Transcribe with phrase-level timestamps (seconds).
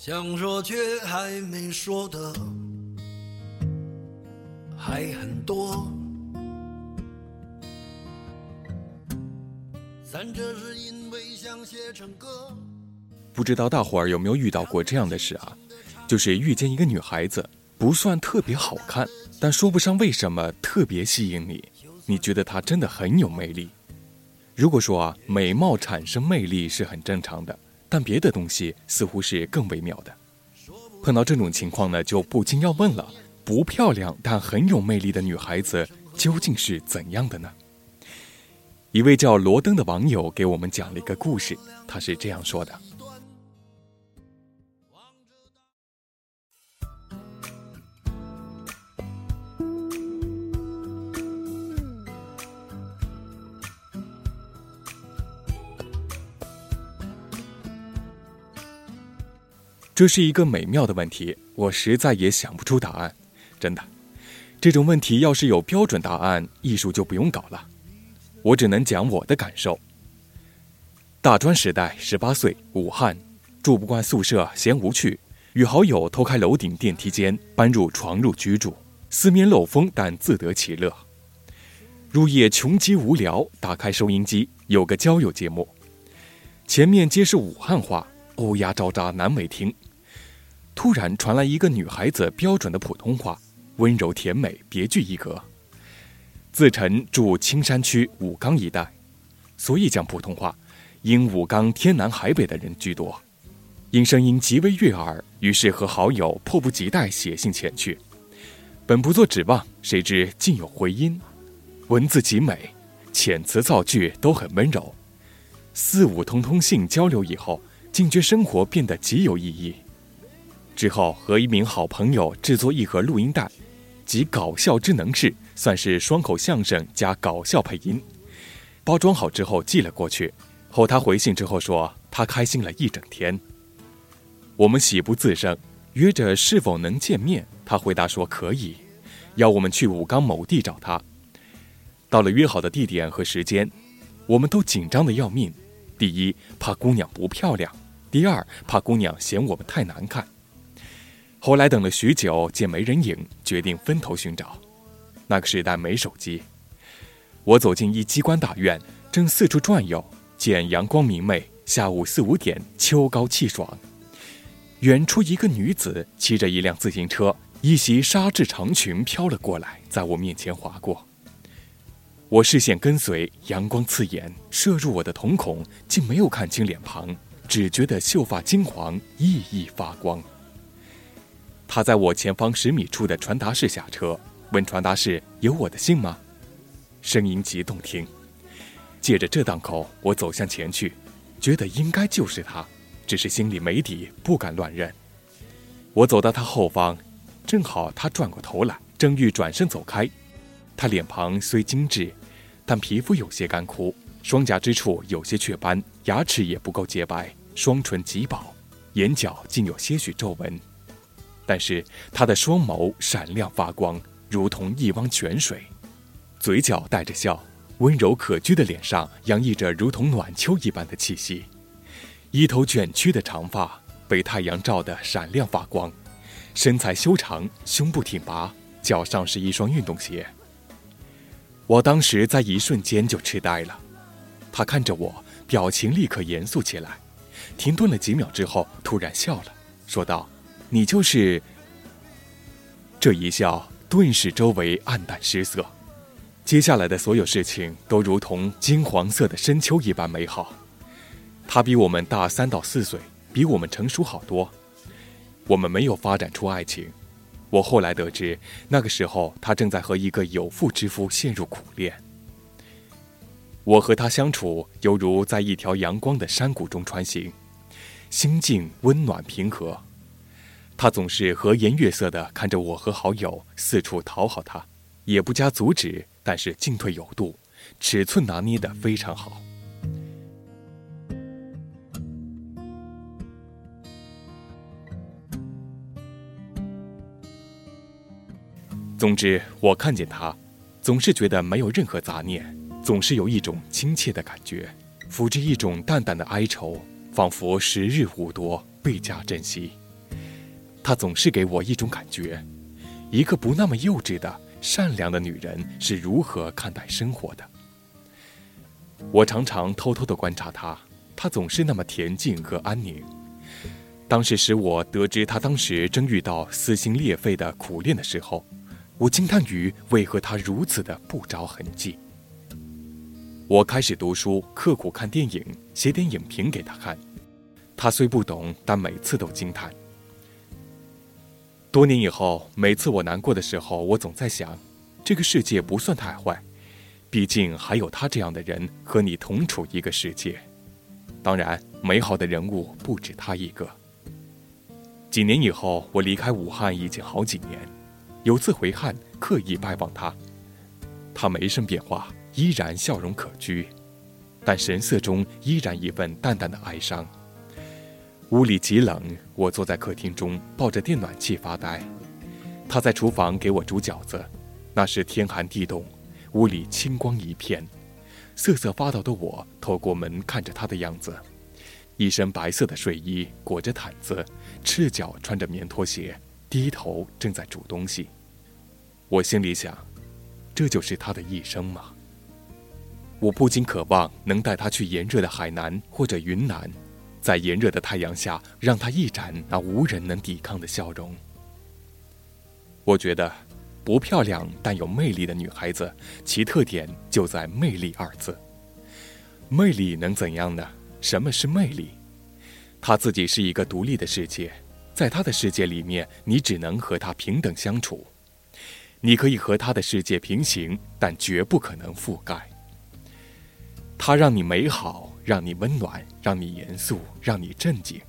[0.00, 2.32] 想说却还没说的
[4.76, 5.92] 还很多。
[10.04, 12.56] 咱这是因为想写成歌。
[13.32, 15.58] 不知道大伙儿有没有遇到过这样的事啊？
[16.06, 17.44] 就是遇见一个女孩子，
[17.76, 19.04] 不算特别好看，
[19.40, 21.64] 但说不上为什么特别吸引你，
[22.06, 23.68] 你觉得她真的很有魅力。
[24.54, 27.58] 如果说啊，美貌产生魅力是很正常的，
[27.88, 30.14] 但别的东西似乎是更微妙的。
[31.02, 33.08] 碰到这种情况呢，就不禁要问了：
[33.44, 37.50] 不漂亮但很有魅力的女孩子究竟是怎样的呢？
[38.90, 41.56] 一位叫罗登的网友给我们讲了一个故事，
[41.86, 42.72] 他是这样说的。
[59.98, 63.12] 这是一个美妙的问题，我实在也想不出答案。
[63.58, 63.82] 真的，
[64.60, 67.66] 这种问题要是有标准答案，艺术就不用搞了。
[68.42, 69.76] 我只能讲我的感受。
[71.20, 73.18] 大专时代，十八岁，武汉，
[73.60, 75.18] 住不惯宿舍，嫌无趣，
[75.54, 78.76] 与好友偷开楼顶电梯间，搬入床褥居住，
[79.10, 80.96] 四面漏风，但自得其乐。
[82.12, 85.68] 入夜穷极无聊，打开收音机，有个交友节目，
[86.68, 89.74] 前面皆是武汉话，欧压招扎，难为听。
[90.78, 93.36] 突然传来一个女孩子标准的普通话，
[93.78, 95.42] 温柔甜美，别具一格。
[96.52, 98.88] 自称住青山区武冈一带，
[99.56, 100.56] 所以讲普通话，
[101.02, 103.20] 因武冈天南海北的人居多。
[103.90, 107.98] 因声音极为悦耳，于是和好友迫不及待写信前去。
[108.86, 111.20] 本不做指望，谁知竟有回音，
[111.88, 112.56] 文字极美，
[113.12, 114.94] 遣词造句都很温柔。
[115.74, 119.74] 四五通通信交流以后，竟觉生活变得极有意义。
[120.78, 123.50] 之后和一名好朋友制作一盒录音带，
[124.06, 128.00] 即搞笑之能事，算是双口相声加搞笑配音。
[128.84, 130.32] 包装好之后寄了过去，
[130.70, 133.36] 后他回信之后说他开心了一整天。
[134.54, 135.58] 我们喜不自胜，
[135.94, 138.76] 约着是否能见面，他回答说可以，
[139.34, 141.02] 要我们去武冈某地找他。
[142.08, 143.68] 到了约好的地点和时间，
[144.28, 145.52] 我们都紧张的要命。
[145.98, 147.74] 第一怕姑娘不漂亮，
[148.12, 150.24] 第二怕姑娘嫌我们太难看。
[151.40, 154.58] 后来等了许久，见没人影，决定分头寻找。
[155.26, 156.42] 那个时代没手机，
[157.44, 158.80] 我走进一机关大院，
[159.12, 160.04] 正四处转悠，
[160.36, 163.78] 见阳光明媚，下午四五点，秋高气爽。
[164.80, 171.06] 远处一个女子骑着一辆自行车，一袭纱质长裙飘了过来，在我面前划过。
[172.28, 177.16] 我视线跟随，阳光刺眼，射入我的瞳孔，竟没有看清脸庞，
[177.46, 180.22] 只觉得秀发金黄，熠熠发光。
[181.68, 184.18] 他在我前方十米处的传达室下车，
[184.52, 186.18] 问传达室有我的信吗？
[187.02, 188.06] 声音极动听。
[189.02, 190.94] 借着这档口，我走向前去，
[191.38, 192.66] 觉得应该就是他，
[193.06, 194.92] 只是心里没底，不敢乱认。
[195.92, 196.96] 我走到他后方，
[197.46, 200.08] 正好他转过头来，正欲转身走开。
[200.74, 202.10] 他脸庞虽精致，
[202.64, 208.54] 但皮肤有些干枯，双颊之处有些雀斑，牙齿也不够洁白，双唇极薄，
[208.94, 210.58] 眼角竟有些许皱纹。
[211.48, 211.82] 但是
[212.12, 213.98] 他的双眸闪亮发光，
[214.28, 215.64] 如同一汪泉水，
[216.38, 217.42] 嘴角带着笑，
[217.78, 221.46] 温柔可掬的脸上洋溢着如同暖秋一般的气息。
[222.32, 225.90] 一头卷曲的长发被太阳照得闪亮发光，
[226.54, 230.26] 身材修长，胸部挺拔，脚上是一双运动鞋。
[231.66, 233.80] 我当时在一瞬间就痴呆了，
[234.52, 236.98] 他看着我，表情立刻严肃起来，
[237.56, 239.44] 停顿了几秒之后，突然笑了，
[239.86, 240.28] 说道。
[240.70, 241.42] 你就是
[243.00, 245.64] 这一笑，顿时周围暗淡失色。
[246.44, 250.52] 接下来的所有事情都如同金黄色的深秋一般美好。
[251.46, 253.00] 他比我们大三到四岁，
[253.32, 254.50] 比我们成熟好多。
[255.46, 256.90] 我们没有发展出爱情。
[257.48, 258.38] 我后来得知，
[258.68, 261.94] 那个时候他正在和一个有妇之夫陷入苦恋。
[263.64, 267.32] 我和他相处，犹如在一条阳光的山谷中穿行，
[268.10, 269.82] 心境温暖平和。
[270.80, 274.64] 他总是和颜悦色地看着我和好友四处讨好他，
[275.04, 277.36] 也不加阻止，但是进退有度，
[277.80, 279.42] 尺寸拿捏得非常好。
[288.96, 290.32] 总之，我看见他，
[290.80, 294.72] 总是觉得没有任何杂念，总是有一种亲切的感觉，
[295.10, 299.72] 抚着一种淡淡的哀愁，仿佛时日无多，倍加珍惜。
[300.88, 302.42] 她总是给我一种感觉：
[303.10, 307.44] 一个不那么幼稚的、善良的女人是如何看待生活的。
[309.12, 310.78] 我常常偷偷地观察她，
[311.14, 313.04] 她总是那么恬静和安宁。
[314.08, 318.42] 当时使我得知她当时正遇到撕心裂肺的苦恋的时候，
[318.96, 321.98] 我惊叹于为何她如此的不着痕迹。
[323.46, 325.44] 我开始读书，刻苦看电影，
[325.74, 326.96] 写点影评给她看。
[327.76, 329.70] 她虽不懂，但每次都惊叹。
[331.70, 334.58] 多年以后，每次我难过的时候，我总在想，
[335.04, 336.40] 这个世界不算太坏。
[337.10, 340.40] 毕竟还有他这样的人和你同处一个世界，
[341.22, 343.68] 当然，美好的人物不止他一个。
[345.10, 347.58] 几年以后，我离开武汉已经好几年，
[348.24, 350.14] 有次回汉，刻意拜访他，
[351.14, 353.66] 他没甚变化，依然笑容可掬，
[354.44, 357.06] 但神色中依然一份淡淡的哀伤。
[358.30, 359.02] 屋里极冷，
[359.34, 361.82] 我坐在客厅中抱着电暖气发呆，
[362.68, 364.22] 他在厨房给我煮饺子，
[364.74, 365.82] 那是天寒地冻。
[366.32, 367.66] 屋里青光一片，
[368.36, 371.16] 瑟瑟发抖的我透过门看着他的样子，
[371.96, 374.22] 一身白色的睡衣裹着毯子，
[374.62, 376.14] 赤脚穿着棉拖鞋，
[376.50, 378.10] 低头正在煮东西。
[379.08, 379.74] 我心里想，
[380.54, 381.94] 这就是他的一生吗？
[383.20, 386.70] 我不禁渴望能带他去炎热的海南或者云南，
[387.20, 391.14] 在炎热的太阳下，让他一展那无人能抵抗的笑容。
[392.84, 393.32] 我觉得。
[393.84, 395.90] 不漂亮但有魅力的女孩子，
[396.22, 398.38] 其特点就在“魅力”二字。
[399.48, 400.68] 魅力能怎样呢？
[401.00, 401.92] 什么是魅力？
[402.82, 404.52] 她自己是一个独立的世界，
[404.92, 408.06] 在她的世界里面，你只能和她平等相处。
[409.00, 412.46] 你可以和她的世界平行，但绝不可能覆盖。
[413.96, 418.00] 她让你美好，让你温暖，让你严肃，让你镇静，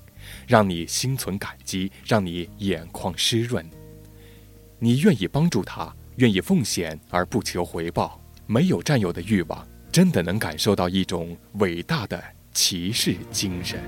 [0.48, 3.70] 让你心存感激，让你眼眶湿润。
[4.80, 12.24] 你愿意帮助他，愿意奉献而不求回报，没有占有的欲望，真的能感受到一种伟大的
[12.54, 13.82] 骑士精神。